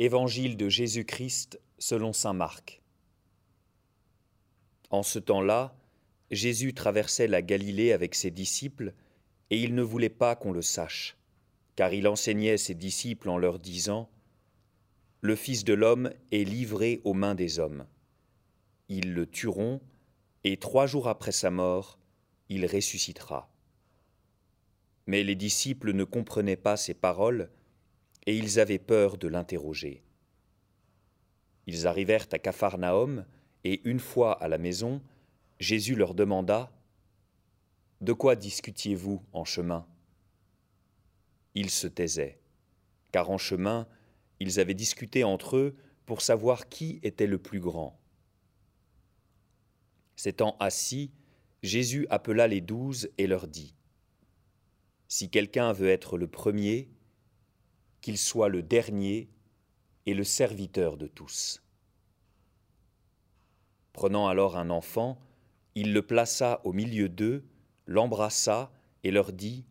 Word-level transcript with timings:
Évangile 0.00 0.56
de 0.56 0.68
Jésus-Christ 0.68 1.60
selon 1.80 2.12
Saint 2.12 2.32
Marc. 2.32 2.82
En 4.90 5.02
ce 5.02 5.18
temps-là, 5.18 5.76
Jésus 6.30 6.72
traversait 6.72 7.26
la 7.26 7.42
Galilée 7.42 7.90
avec 7.90 8.14
ses 8.14 8.30
disciples, 8.30 8.94
et 9.50 9.60
il 9.60 9.74
ne 9.74 9.82
voulait 9.82 10.08
pas 10.08 10.36
qu'on 10.36 10.52
le 10.52 10.62
sache, 10.62 11.16
car 11.74 11.92
il 11.92 12.06
enseignait 12.06 12.58
ses 12.58 12.74
disciples 12.74 13.28
en 13.28 13.38
leur 13.38 13.58
disant, 13.58 14.08
Le 15.20 15.34
Fils 15.34 15.64
de 15.64 15.74
l'homme 15.74 16.12
est 16.30 16.44
livré 16.44 17.00
aux 17.02 17.14
mains 17.14 17.34
des 17.34 17.58
hommes. 17.58 17.84
Ils 18.88 19.14
le 19.14 19.26
tueront, 19.26 19.80
et 20.44 20.58
trois 20.58 20.86
jours 20.86 21.08
après 21.08 21.32
sa 21.32 21.50
mort, 21.50 21.98
il 22.48 22.66
ressuscitera. 22.66 23.50
Mais 25.08 25.24
les 25.24 25.34
disciples 25.34 25.92
ne 25.92 26.04
comprenaient 26.04 26.54
pas 26.54 26.76
ces 26.76 26.94
paroles, 26.94 27.50
et 28.28 28.36
ils 28.36 28.60
avaient 28.60 28.78
peur 28.78 29.16
de 29.16 29.26
l'interroger. 29.26 30.02
Ils 31.66 31.86
arrivèrent 31.86 32.26
à 32.30 32.38
Capharnaüm, 32.38 33.24
et 33.64 33.80
une 33.88 34.00
fois 34.00 34.34
à 34.42 34.48
la 34.48 34.58
maison, 34.58 35.00
Jésus 35.60 35.94
leur 35.94 36.12
demanda 36.12 36.70
De 38.02 38.12
quoi 38.12 38.36
discutiez-vous 38.36 39.22
en 39.32 39.46
chemin? 39.46 39.86
Ils 41.54 41.70
se 41.70 41.86
taisaient, 41.86 42.38
car 43.12 43.30
en 43.30 43.38
chemin, 43.38 43.88
ils 44.40 44.60
avaient 44.60 44.74
discuté 44.74 45.24
entre 45.24 45.56
eux 45.56 45.74
pour 46.04 46.20
savoir 46.20 46.68
qui 46.68 47.00
était 47.02 47.26
le 47.26 47.38
plus 47.38 47.60
grand. 47.60 47.98
S'étant 50.16 50.54
assis, 50.60 51.12
Jésus 51.62 52.06
appela 52.10 52.46
les 52.46 52.60
douze 52.60 53.08
et 53.16 53.26
leur 53.26 53.48
dit 53.48 53.74
Si 55.06 55.30
quelqu'un 55.30 55.72
veut 55.72 55.88
être 55.88 56.18
le 56.18 56.28
premier, 56.28 56.90
qu'il 58.00 58.18
soit 58.18 58.48
le 58.48 58.62
dernier 58.62 59.28
et 60.06 60.14
le 60.14 60.24
serviteur 60.24 60.96
de 60.96 61.06
tous. 61.06 61.62
Prenant 63.92 64.28
alors 64.28 64.56
un 64.56 64.70
enfant, 64.70 65.18
il 65.74 65.92
le 65.92 66.02
plaça 66.02 66.60
au 66.64 66.72
milieu 66.72 67.08
d'eux, 67.08 67.44
l'embrassa 67.86 68.70
et 69.02 69.10
leur 69.10 69.32
dit 69.32 69.64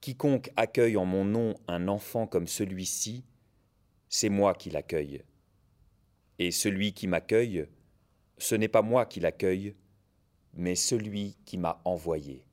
Quiconque 0.00 0.50
accueille 0.56 0.96
en 0.96 1.04
mon 1.04 1.24
nom 1.24 1.54
un 1.68 1.88
enfant 1.88 2.26
comme 2.26 2.46
celui-ci, 2.46 3.24
c'est 4.08 4.28
moi 4.28 4.54
qui 4.54 4.70
l'accueille. 4.70 5.22
Et 6.38 6.50
celui 6.50 6.92
qui 6.92 7.06
m'accueille, 7.06 7.66
ce 8.38 8.54
n'est 8.54 8.68
pas 8.68 8.82
moi 8.82 9.06
qui 9.06 9.20
l'accueille, 9.20 9.74
mais 10.54 10.74
celui 10.74 11.36
qui 11.44 11.58
m'a 11.58 11.80
envoyé. 11.84 12.44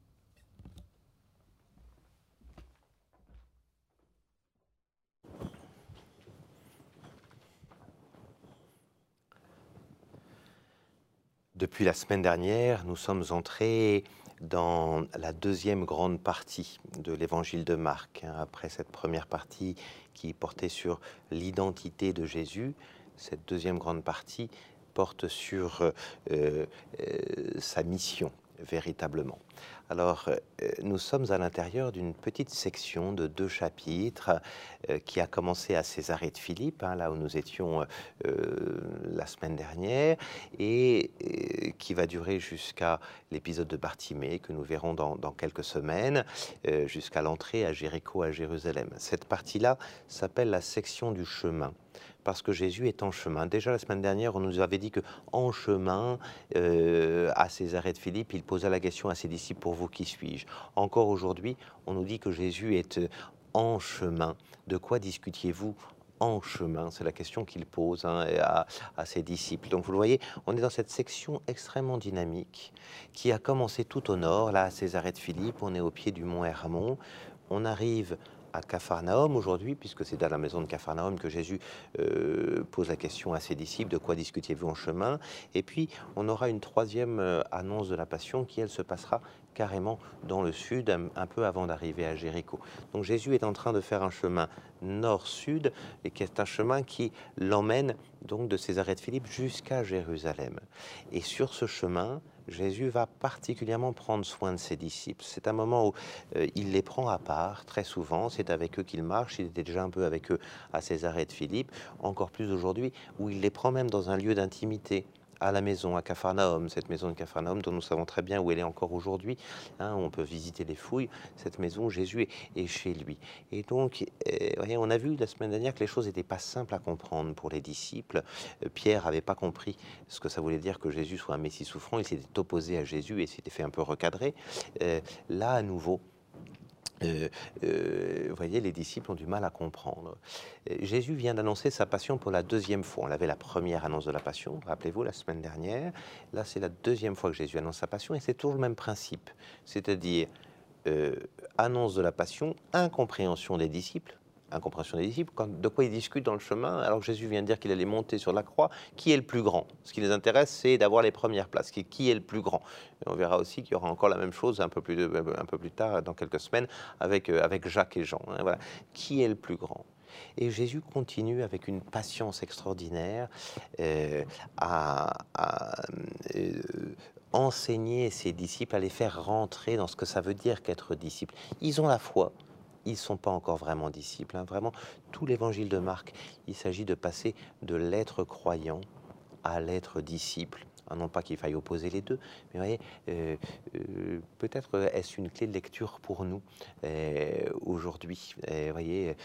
Depuis 11.64 11.86
la 11.86 11.94
semaine 11.94 12.22
dernière, 12.22 12.84
nous 12.84 12.98
sommes 12.98 13.24
entrés 13.30 14.04
dans 14.42 15.06
la 15.18 15.32
deuxième 15.32 15.86
grande 15.86 16.20
partie 16.20 16.82
de 17.00 17.14
l'évangile 17.14 17.64
de 17.64 17.76
Marc. 17.76 18.26
Hein. 18.26 18.36
Après 18.38 18.68
cette 18.68 18.90
première 18.90 19.28
partie 19.28 19.76
qui 20.14 20.34
portait 20.34 20.68
sur 20.68 21.00
l'identité 21.32 22.12
de 22.12 22.26
Jésus, 22.26 22.74
cette 23.16 23.48
deuxième 23.48 23.80
grande 23.80 24.04
partie 24.04 24.50
porte 24.94 25.30
sur 25.30 25.84
euh, 25.84 25.92
euh, 26.32 26.66
sa 27.60 27.84
mission 27.84 28.30
véritablement. 28.60 29.40
Alors, 29.94 30.28
euh, 30.28 30.38
nous 30.82 30.98
sommes 30.98 31.32
à 31.32 31.38
l'intérieur 31.38 31.92
d'une 31.92 32.16
petite 32.16 32.50
section 32.50 33.14
de 33.14 33.28
deux 33.28 33.48
chapitres 33.48 34.42
euh, 34.90 34.98
qui 34.98 35.20
a 35.20 35.28
commencé 35.28 35.76
à 35.76 35.84
Césarée 35.84 36.32
de 36.32 36.38
Philippe, 36.40 36.82
hein, 36.82 36.96
là 36.96 37.12
où 37.12 37.16
nous 37.16 37.38
étions 37.38 37.82
euh, 37.82 37.86
la 39.04 39.28
semaine 39.28 39.56
dernière, 39.56 40.18
et 40.58 41.12
qui 41.78 41.94
va 41.94 42.08
durer 42.08 42.40
jusqu'à 42.40 43.00
l'épisode 43.30 43.68
de 43.68 43.78
Bartimée, 43.78 44.40
que 44.40 44.52
nous 44.52 44.64
verrons 44.64 44.96
dans, 44.96 45.32
quelques 45.32 45.64
semaines, 45.64 46.26
jusqu'à 46.86 47.22
l'entrée 47.22 47.66
à 47.66 47.74
Jéricho, 47.74 48.24
à 48.24 48.32
Jérusalem. 48.32 48.90
Cette 48.98 49.26
partie-là 49.26 49.78
s'appelle 50.08 50.50
la 50.50 50.62
section 50.62 51.12
du 51.12 51.26
chemin 51.26 51.74
parce 52.24 52.42
que 52.42 52.54
Jésus 52.54 52.88
est 52.88 53.04
en 53.04 53.12
chemin. 53.12 53.48
Déjà 53.48 53.72
la 53.72 53.78
semaine 53.78 54.02
dernière, 54.02 54.36
on 54.36 54.40
nous 54.40 54.60
avait 54.60 54.78
dit 54.78 54.92
que 54.92 55.02
en 55.34 55.52
chemin 55.52 56.20
à 56.56 57.50
Césarée 57.50 57.92
de 57.92 57.98
Philippe, 57.98 58.34
il 58.34 58.44
posa 58.44 58.70
la 58.70 58.80
question 58.80 59.10
à 59.10 59.16
ses 59.16 59.28
disciples 59.28 59.43
pour 59.54 59.74
vous 59.74 59.90
qui 59.90 60.06
suis-je 60.06 60.46
Encore 60.78 61.10
aujourd'hui, 61.10 61.58
on 61.86 61.94
nous 61.94 62.06
dit 62.06 62.20
que 62.20 62.32
Jésus 62.32 62.78
est 62.78 63.00
euh, 63.00 63.10
en 63.54 63.80
chemin. 63.80 64.38
De 64.68 64.78
quoi 64.78 65.00
discutiez-vous 65.00 65.76
en 66.22 66.40
chemin? 66.40 66.90
C'est 66.92 67.04
la 67.04 67.12
question 67.12 67.44
qu'il 67.44 67.66
pose 67.66 68.06
hein, 68.06 68.26
à, 68.40 68.66
à, 68.96 69.06
ses 69.06 69.24
disciples. 69.24 69.68
Donc 69.68 69.84
vous 69.84 69.92
le 69.92 69.98
voyez, 69.98 70.22
on 70.48 70.56
est 70.56 70.62
dans 70.62 70.70
cette 70.70 70.90
section 70.90 71.42
extrêmement 71.48 71.98
dynamique 71.98 72.72
qui 73.12 73.34
a 73.34 73.40
commencé 73.40 73.84
tout 73.84 74.10
au 74.10 74.16
nord, 74.16 74.54
là 74.54 74.64
à 74.64 74.72
Césarée 74.72 75.12
de 75.12 75.18
Philippe, 75.18 75.62
on 75.62 75.76
est 75.76 75.82
au 75.82 75.92
pied 75.92 76.14
du 76.14 76.24
mont 76.24 76.46
Hermon, 76.46 76.98
on 77.50 77.66
arrive 77.66 78.18
à 78.54 78.62
Capharnaüm 78.62 79.36
aujourd'hui, 79.36 79.76
puisque 79.76 80.06
c'est 80.06 80.18
dans 80.18 80.30
la 80.30 80.38
maison 80.38 80.62
de 80.62 80.68
Capharnaüm 80.68 81.20
que 81.20 81.30
Jésus 81.30 81.60
euh, 82.00 82.64
pose 82.72 82.90
la 82.90 82.96
question 82.96 83.34
à 83.34 83.40
ses 83.40 83.56
disciples 83.56 83.92
de 83.92 83.98
quoi 83.98 84.16
discutiez-vous 84.16 84.68
en 84.68 84.76
chemin? 84.76 85.20
Et 85.56 85.64
puis 85.64 85.90
on 86.16 86.30
aura 86.30 86.50
une 86.50 86.60
troisième 86.60 87.20
euh, 87.20 87.42
annonce 87.52 87.90
de 87.90 87.96
la 87.96 88.06
Passion 88.06 88.46
qui, 88.46 88.62
elle, 88.62 88.70
se 88.70 88.82
passera 88.82 89.22
carrément 89.54 90.00
dans 90.28 90.42
le 90.42 90.52
sud, 90.52 90.90
un, 90.90 91.28
peu 91.28 91.46
avant 91.46 91.68
d'arriver 91.68 92.06
à 92.06 92.16
Jéricho. 92.16 92.60
Donc 92.94 93.04
Jésus 93.04 93.36
est 93.36 93.44
en 93.44 93.54
train 93.54 93.74
de 93.74 93.82
faire 93.82 94.04
un 94.04 94.10
chemin 94.10 94.48
nord-sud, 94.82 95.72
et 96.04 96.12
qui 96.12 96.24
est 96.24 96.40
un 96.40 96.46
chemin 96.46 96.84
qui 96.84 97.12
l'emmène 97.38 97.96
donc 98.24 98.50
de 98.50 98.58
Césarée 98.58 98.96
de 98.96 99.00
Philippe 99.00 99.28
jusqu'à 99.28 99.84
Jérusalem. 99.84 100.60
Et 101.12 101.22
sur 101.22 101.54
ce 101.54 101.68
chemin, 101.68 102.22
Jésus 102.48 102.90
va 102.90 103.08
particulièrement 103.08 103.94
prendre 103.94 104.26
soin 104.26 104.52
de 104.52 104.58
ses 104.58 104.76
disciples. 104.76 105.24
C'est 105.26 105.48
un 105.48 105.54
moment 105.54 105.88
où 105.88 105.94
euh, 106.36 106.48
il 106.56 106.72
les 106.72 106.82
prend 106.82 107.08
à 107.08 107.18
part, 107.18 107.66
très 107.66 107.84
souvent, 107.84 108.30
c'est 108.30 108.50
avec 108.50 108.80
eux 108.80 108.84
qu'il 108.84 109.04
marche, 109.04 109.40
il 109.40 109.48
était 109.48 109.64
déjà 109.64 109.84
un 109.84 109.90
peu 109.90 110.06
avec 110.06 110.32
eux 110.32 110.40
à 110.74 110.82
Césarée 110.82 111.26
de 111.26 111.32
Philippe, 111.32 111.72
encore 112.00 112.32
plus 112.32 112.52
aujourd'hui, 112.52 112.92
où 113.20 113.30
il 113.30 113.42
les 113.42 113.50
prend 113.50 113.72
même 113.72 113.90
dans 113.90 114.10
un 114.10 114.18
lieu 114.18 114.36
d'intimité 114.36 115.06
à 115.40 115.52
la 115.52 115.62
maison, 115.62 115.96
à 115.96 116.02
Capharnaüm, 116.02 116.70
cette 116.70 116.90
maison 116.90 117.10
de 117.10 117.14
Capharnaüm 117.14 117.62
dont 117.62 117.72
nous 117.72 117.82
savons 117.82 118.06
très 118.06 118.22
bien 118.22 118.40
où 118.40 118.52
elle 118.52 118.60
est 118.60 118.64
encore 118.64 118.94
aujourd'hui. 118.94 119.38
Hein, 119.80 119.96
on 119.96 120.10
peut 120.10 120.24
visiter 120.24 120.64
les 120.64 120.76
fouilles. 120.76 121.10
Cette 121.36 121.60
maison, 121.60 121.90
Jésus 121.90 122.28
est, 122.56 122.68
chez 122.68 122.94
lui. 122.94 123.18
Et 123.52 123.64
donc, 123.64 124.06
euh, 124.28 124.78
on 124.78 124.90
a 124.90 124.98
vu 124.98 125.16
la 125.16 125.28
semaine 125.28 125.52
dernière 125.52 125.74
que 125.74 125.82
les 125.82 125.88
choses 125.88 126.08
n'étaient 126.08 126.24
pas 126.24 126.40
simples 126.40 126.74
à 126.74 126.80
comprendre 126.80 127.34
pour 127.34 127.50
les 127.50 127.62
disciples. 127.62 128.24
Euh, 128.64 128.70
Pierre 128.74 129.06
n'avait 129.06 129.22
pas 129.22 129.36
compris 129.36 129.78
ce 130.08 130.20
que 130.20 130.30
ça 130.30 130.42
voulait 130.42 130.60
dire 130.60 130.80
que 130.80 130.90
Jésus 130.90 131.18
soit 131.18 131.36
un 131.36 131.40
Messie 131.40 131.66
souffrant. 131.66 132.00
Il 132.00 132.06
s'était 132.06 132.40
opposé 132.40 132.78
à 132.78 132.84
Jésus 132.84 133.22
et 133.22 133.28
s'était 133.28 133.52
fait 133.52 133.64
un 133.64 133.70
peu 133.70 133.82
recadrer. 133.82 134.34
Euh, 134.82 135.02
là, 135.30 135.54
à 135.54 135.62
nouveau, 135.62 136.00
euh, 137.04 137.28
euh, 137.64 138.28
vous 138.30 138.36
voyez, 138.36 138.62
les 138.62 138.72
disciples 138.72 139.12
ont 139.12 139.16
du 139.16 139.26
mal 139.26 139.44
à 139.44 139.50
comprendre. 139.50 140.18
Euh, 140.70 140.76
Jésus 140.82 141.16
vient 141.16 141.34
d'annoncer 141.34 141.70
sa 141.70 141.86
passion 141.86 142.18
pour 142.18 142.32
la 142.32 142.44
deuxième 142.44 142.84
fois. 142.84 143.06
On 143.08 143.12
avait 143.12 143.28
la 143.28 143.36
première 143.36 143.86
annonce 143.86 144.06
de 144.06 144.12
la 144.12 144.20
passion, 144.20 144.60
rappelez-vous, 144.66 145.04
la 145.04 145.14
semaine 145.14 145.42
dernière. 145.42 145.92
Là, 146.34 146.46
c'est 146.46 146.60
la 146.60 146.70
deuxième 146.70 147.16
fois 147.16 147.32
que 147.32 147.36
Jésus 147.36 147.58
annonce 147.58 147.78
sa 147.78 147.88
passion 147.88 148.16
et 148.16 148.20
c'est 148.20 148.34
toujours 148.34 148.54
le 148.54 148.62
même 148.62 148.76
principe. 148.76 149.30
C'est-à-dire, 149.66 150.28
annonce 151.58 151.96
de 151.96 152.02
la 152.02 152.12
passion, 152.12 152.58
incompréhension 152.74 153.58
des 153.58 153.70
disciples, 153.70 154.18
incompréhension 154.56 154.98
des 154.98 155.08
disciples, 155.08 155.32
quand, 155.36 155.62
de 155.62 155.68
quoi 155.68 155.84
ils 155.84 155.92
discutent 155.92 156.26
dans 156.26 156.34
le 156.34 156.40
chemin, 156.40 156.80
alors 156.80 157.00
que 157.00 157.06
Jésus 157.06 157.28
vient 157.28 157.42
de 157.42 157.48
dire 157.48 157.60
qu'il 157.60 157.72
allait 157.72 157.86
monter 157.86 158.18
sur 158.18 158.34
la 158.34 158.44
croix, 158.44 158.70
qui 158.96 159.12
est 159.12 159.18
le 159.18 159.24
plus 159.24 159.42
grand? 159.42 159.68
Ce 159.84 159.94
qui 159.94 160.02
les 160.02 160.12
intéresse, 160.12 160.50
c'est 160.50 160.78
d'avoir 160.78 161.02
les 161.02 161.12
premières 161.12 161.48
places, 161.48 161.72
qui, 161.72 162.10
est 162.10 162.14
le 162.14 162.22
plus 162.22 162.42
grand? 162.42 162.62
On 163.06 163.16
verra 163.16 163.38
aussi 163.38 163.64
qu'il 163.64 163.74
y 163.74 163.76
aura 163.76 163.90
encore 163.90 164.10
la 164.10 164.18
même 164.18 164.34
chose 164.34 164.62
un 164.62 164.70
peu 164.70 164.82
plus, 164.82 165.72
tard, 165.72 166.02
dans 166.02 166.14
quelques 166.14 166.40
semaines, 166.40 166.68
avec, 167.00 167.30
euh, 167.30 167.48
Jacques 167.66 167.98
et 167.98 168.04
Jean. 168.04 168.22
Hein, 168.28 168.38
voilà. 168.42 168.58
Qui 168.94 169.24
est 169.24 169.28
le 169.28 169.36
plus 169.36 169.56
grand? 169.56 169.86
Et 170.38 170.52
Jésus 170.52 170.82
continue 170.82 171.44
avec 171.44 171.68
une 171.68 171.82
patience 171.82 172.44
extraordinaire 172.44 173.30
euh, 173.80 174.24
à, 174.58 175.14
euh, 176.36 176.62
enseigner 177.32 178.10
ses 178.12 178.32
disciples, 178.32 178.76
à 178.76 178.80
les 178.80 178.90
faire 178.90 179.24
rentrer 179.26 179.76
dans 179.76 179.88
ce 179.88 179.96
que 179.96 180.06
ça 180.06 180.22
veut 180.22 180.36
dire 180.36 180.62
qu'être 180.62 180.96
disciple. 180.96 181.34
Ils 181.62 181.82
ont 181.82 181.88
la 181.88 182.00
foi, 182.00 182.32
ils 182.86 182.94
ne 182.94 182.98
sont 182.98 183.18
pas 183.18 183.32
encore 183.32 183.58
vraiment 183.58 183.90
disciples. 183.90 184.38
Hein. 184.38 184.44
Vraiment, 184.44 184.72
tout 185.12 185.26
l'évangile 185.26 185.70
de 185.70 185.78
Marc, 185.78 186.14
il 186.48 186.56
s'agit 186.56 186.86
de 186.86 186.96
passer 186.96 187.36
de 187.62 187.76
l'être 187.76 188.24
croyant 188.24 188.82
à 189.44 189.60
l'être 189.60 190.02
disciple. 190.02 190.66
Ah, 190.94 190.96
non 190.96 191.10
pas 191.10 191.24
qu'il 191.24 191.38
faille 191.38 191.56
opposer 191.56 191.90
les 191.90 192.02
deux, 192.02 192.20
mais 192.54 192.60
voyez, 192.60 192.80
euh, 193.10 193.36
euh, 193.76 194.20
peut-être 194.38 194.78
est-ce 194.94 195.20
une 195.20 195.32
clé 195.32 195.48
de 195.48 195.54
lecture 195.54 196.00
pour 196.00 196.24
nous 196.24 196.42
euh, 196.84 197.50
aujourd'hui? 197.66 198.36
voyez, 198.72 199.16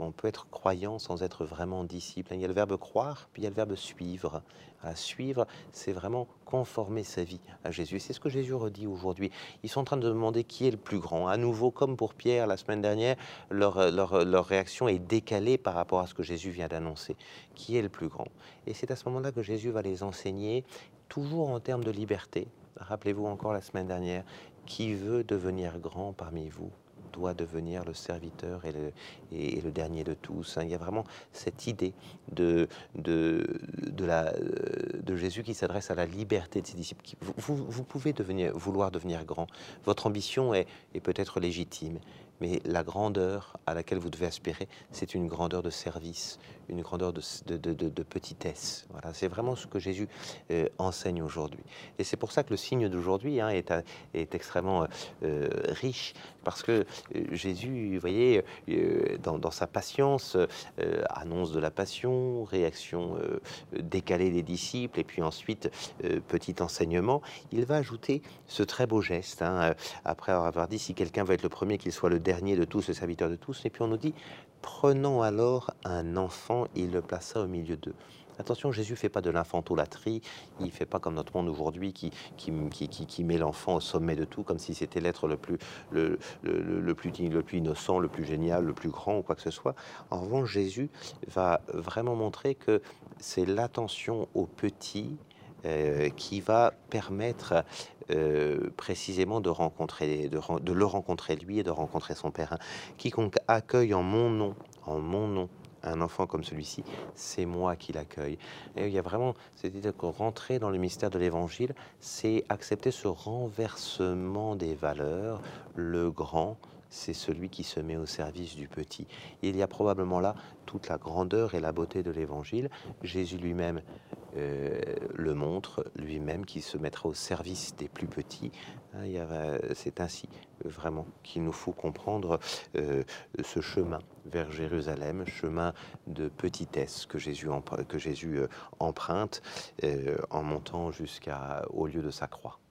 on 0.00 0.10
peut 0.10 0.26
être 0.26 0.48
croyant 0.50 0.98
sans 0.98 1.22
être 1.22 1.44
vraiment 1.44 1.84
disciple. 1.84 2.34
Il 2.34 2.40
y 2.40 2.44
a 2.44 2.48
le 2.48 2.54
verbe 2.54 2.76
croire, 2.76 3.28
puis 3.32 3.42
il 3.42 3.44
y 3.44 3.46
a 3.46 3.50
le 3.50 3.54
verbe 3.54 3.76
suivre. 3.76 4.42
À 4.82 4.96
suivre, 4.96 5.46
c'est 5.70 5.92
vraiment 5.92 6.26
conformer 6.44 7.04
sa 7.04 7.22
vie 7.22 7.38
à 7.62 7.70
Jésus. 7.70 8.00
C'est 8.00 8.12
ce 8.12 8.18
que 8.18 8.28
Jésus 8.28 8.54
redit 8.54 8.88
aujourd'hui. 8.88 9.30
Ils 9.62 9.68
sont 9.68 9.80
en 9.80 9.84
train 9.84 9.96
de 9.96 10.08
demander 10.08 10.42
qui 10.42 10.66
est 10.66 10.72
le 10.72 10.76
plus 10.76 10.98
grand. 10.98 11.28
À 11.28 11.36
nouveau, 11.36 11.70
comme 11.70 11.96
pour 11.96 12.14
Pierre 12.14 12.48
la 12.48 12.56
semaine 12.56 12.82
dernière, 12.82 13.14
leur, 13.48 13.92
leur, 13.92 14.24
leur 14.24 14.44
réaction 14.44 14.88
est 14.88 14.98
décalée 14.98 15.56
par 15.56 15.74
rapport 15.74 16.00
à 16.00 16.08
ce 16.08 16.14
que 16.14 16.24
Jésus 16.24 16.50
vient 16.50 16.66
d'annoncer. 16.66 17.14
Qui 17.54 17.76
est 17.76 17.82
le 17.82 17.88
plus 17.88 18.08
grand? 18.08 18.26
Et 18.66 18.74
c'est 18.74 18.90
à 18.90 18.96
ce 18.96 19.08
moment-là 19.08 19.30
que 19.30 19.42
Jésus 19.42 19.70
va 19.70 19.82
les 19.82 20.02
enseigner, 20.02 20.64
toujours 21.12 21.50
en 21.50 21.60
termes 21.60 21.84
de 21.84 21.90
liberté. 21.90 22.48
Rappelez-vous 22.76 23.26
encore 23.26 23.52
la 23.52 23.60
semaine 23.60 23.86
dernière, 23.86 24.24
qui 24.64 24.94
veut 24.94 25.24
devenir 25.24 25.78
grand 25.78 26.14
parmi 26.14 26.48
vous 26.48 26.70
doit 27.12 27.34
devenir 27.34 27.84
le 27.84 27.92
serviteur 27.92 28.62
et 28.64 28.72
le, 28.72 29.70
dernier 29.70 30.04
de 30.04 30.14
tous. 30.14 30.56
Hein. 30.56 30.62
Il 30.64 30.70
y 30.70 30.74
a 30.74 30.78
vraiment 30.78 31.04
cette 31.30 31.66
idée 31.66 31.92
de, 32.32 32.66
de, 32.94 33.44
Jésus 35.14 35.42
qui 35.42 35.52
s'adresse 35.52 35.90
à 35.90 35.94
la 35.94 36.06
liberté 36.06 36.62
de 36.62 36.66
ses 36.66 36.76
disciples. 36.76 37.04
Vous, 37.36 37.84
pouvez 37.84 38.14
devenir, 38.14 38.56
vouloir 38.56 38.90
devenir 38.90 39.26
grand. 39.26 39.46
Votre 39.84 40.06
ambition 40.06 40.54
est 40.54 40.66
peut-être 41.02 41.38
légitime, 41.38 41.98
mais 42.40 42.60
la 42.64 42.82
grandeur 42.82 43.58
à 43.66 43.74
laquelle 43.74 43.98
vous 43.98 44.10
devez 44.10 44.26
aspirer, 44.26 44.66
c'est 44.90 45.14
une 45.14 45.28
grandeur 45.28 45.62
de 45.62 45.70
service, 45.70 46.38
une 46.72 46.82
grandeur 46.82 47.12
de, 47.12 47.20
de, 47.56 48.02
petitesse. 48.02 48.86
Voilà, 48.90 49.12
c'est 49.14 49.28
vraiment 49.28 49.54
ce 49.54 49.66
que 49.66 49.78
Jésus 49.78 50.08
euh, 50.50 50.68
enseigne 50.78 51.22
aujourd'hui. 51.22 51.62
Et 51.98 52.04
c'est 52.04 52.16
pour 52.16 52.32
ça 52.32 52.42
que 52.42 52.50
le 52.50 52.56
signe 52.56 52.88
d'aujourd'hui 52.88 53.40
hein, 53.40 53.50
est, 53.50 53.72
est, 54.14 54.34
extrêmement 54.34 54.86
euh, 55.22 55.48
riche, 55.68 56.14
parce 56.44 56.62
que 56.62 56.84
euh, 57.14 57.24
Jésus, 57.32 57.94
vous 57.94 58.00
voyez, 58.00 58.42
dans, 59.22 59.38
dans, 59.38 59.50
sa 59.50 59.66
patience, 59.66 60.36
annonce 61.10 61.52
de 61.52 61.60
la 61.60 61.70
passion, 61.70 62.44
réaction 62.44 63.16
décalée 63.78 64.30
des 64.30 64.42
disciples, 64.42 64.98
et 64.98 65.04
puis 65.04 65.22
ensuite 65.22 65.70
petit 66.28 66.56
enseignement, 66.60 67.20
il 67.52 67.66
va 67.66 67.76
ajouter 67.76 68.22
ce 68.46 68.62
très 68.62 68.86
beau 68.86 69.02
geste, 69.02 69.42
hein, 69.42 69.74
après 70.04 70.32
avoir 70.32 70.68
dit 70.68 70.78
si 70.78 70.94
quelqu'un 70.94 71.24
veut 71.24 71.34
être 71.34 71.42
le 71.42 71.48
premier, 71.48 71.76
qu'il 71.76 71.92
soit 71.92 72.10
le 72.10 72.18
dernier 72.18 72.56
de 72.56 72.64
tous, 72.64 72.88
le 72.88 72.94
serviteur 72.94 73.28
de 73.28 73.36
tous, 73.36 73.64
et 73.66 73.70
puis 73.70 73.82
on 73.82 73.88
nous 73.88 73.98
dit 73.98 74.14
Prenons 74.62 75.22
alors 75.22 75.74
un 75.84 76.16
enfant, 76.16 76.61
il 76.74 76.90
le 76.90 77.02
plaça 77.02 77.40
au 77.40 77.46
milieu 77.46 77.76
d'eux. 77.76 77.94
Attention, 78.38 78.72
Jésus 78.72 78.96
fait 78.96 79.10
pas 79.10 79.20
de 79.20 79.30
l'infantolâtrie, 79.30 80.22
il 80.60 80.70
fait 80.70 80.86
pas 80.86 80.98
comme 80.98 81.14
notre 81.14 81.36
monde 81.36 81.48
aujourd'hui 81.48 81.92
qui, 81.92 82.10
qui, 82.36 82.52
qui, 82.70 82.88
qui, 82.88 83.24
met 83.24 83.36
l'enfant 83.36 83.76
au 83.76 83.80
sommet 83.80 84.16
de 84.16 84.24
tout, 84.24 84.42
comme 84.42 84.58
si 84.58 84.74
c'était 84.74 85.00
l'être 85.00 85.28
le 85.28 85.36
plus, 85.36 85.58
le, 85.90 86.18
le, 86.42 86.94
plus, 86.94 87.10
le 87.10 87.42
plus 87.42 87.58
innocent, 87.58 87.98
le 87.98 88.08
plus 88.08 88.24
génial, 88.24 88.64
le 88.64 88.72
plus 88.72 88.88
grand 88.88 89.18
ou 89.18 89.22
quoi 89.22 89.34
que 89.34 89.42
ce 89.42 89.50
soit. 89.50 89.74
En 90.10 90.20
revanche, 90.22 90.50
Jésus 90.50 90.88
va 91.28 91.60
vraiment 91.72 92.16
montrer 92.16 92.54
que 92.54 92.80
c'est 93.18 93.44
l'attention 93.44 94.28
aux 94.34 94.46
petits 94.46 95.18
euh, 95.64 96.08
qui 96.08 96.40
va 96.40 96.72
permettre 96.90 97.64
euh, 98.10 98.70
précisément 98.76 99.40
de, 99.40 99.50
rencontrer, 99.50 100.28
de, 100.28 100.40
de, 100.60 100.72
le 100.72 100.84
rencontrer 100.84 101.36
lui 101.36 101.60
et 101.60 101.62
de 101.62 101.70
rencontrer 101.70 102.14
son 102.14 102.32
Père. 102.32 102.58
Quiconque 102.96 103.36
accueille 103.46 103.94
en 103.94 104.02
mon 104.02 104.28
nom, 104.28 104.56
en 104.86 104.98
mon 104.98 105.28
nom, 105.28 105.48
un 105.82 106.00
enfant 106.00 106.26
comme 106.26 106.44
celui-ci, 106.44 106.84
c'est 107.14 107.46
moi 107.46 107.76
qui 107.76 107.92
l'accueille. 107.92 108.38
Et 108.76 108.86
il 108.86 108.92
y 108.92 108.98
a 108.98 109.02
vraiment, 109.02 109.34
c'est-à-dire 109.56 109.96
que 109.96 110.06
rentrer 110.06 110.58
dans 110.58 110.70
le 110.70 110.78
mystère 110.78 111.10
de 111.10 111.18
l'Évangile, 111.18 111.74
c'est 112.00 112.44
accepter 112.48 112.90
ce 112.90 113.08
renversement 113.08 114.56
des 114.56 114.74
valeurs. 114.74 115.40
Le 115.74 116.10
grand, 116.10 116.56
c'est 116.92 117.14
celui 117.14 117.48
qui 117.48 117.64
se 117.64 117.80
met 117.80 117.96
au 117.96 118.06
service 118.06 118.54
du 118.54 118.68
petit. 118.68 119.06
Il 119.42 119.56
y 119.56 119.62
a 119.62 119.66
probablement 119.66 120.20
là 120.20 120.34
toute 120.66 120.88
la 120.88 120.98
grandeur 120.98 121.54
et 121.54 121.60
la 121.60 121.72
beauté 121.72 122.02
de 122.02 122.10
l'Évangile. 122.10 122.70
Jésus 123.02 123.38
lui-même 123.38 123.80
euh, 124.36 124.80
le 125.14 125.34
montre 125.34 125.84
lui-même, 125.96 126.46
qui 126.46 126.60
se 126.60 126.78
mettra 126.78 127.08
au 127.08 127.14
service 127.14 127.74
des 127.76 127.88
plus 127.88 128.06
petits. 128.06 128.52
Hein, 128.94 129.04
c'est 129.74 130.00
ainsi 130.00 130.28
vraiment 130.64 131.06
qu'il 131.22 131.42
nous 131.42 131.52
faut 131.52 131.72
comprendre 131.72 132.38
euh, 132.76 133.02
ce 133.42 133.60
chemin 133.60 133.98
vers 134.26 134.50
Jérusalem, 134.50 135.24
chemin 135.26 135.74
de 136.06 136.28
petitesse 136.28 137.06
que 137.06 137.18
Jésus, 137.18 137.48
que 137.88 137.98
Jésus 137.98 138.38
euh, 138.38 138.48
emprunte 138.78 139.42
en 140.30 140.42
montant 140.42 140.90
jusqu'au 140.92 141.86
lieu 141.86 142.02
de 142.02 142.10
sa 142.10 142.26
croix. 142.26 142.61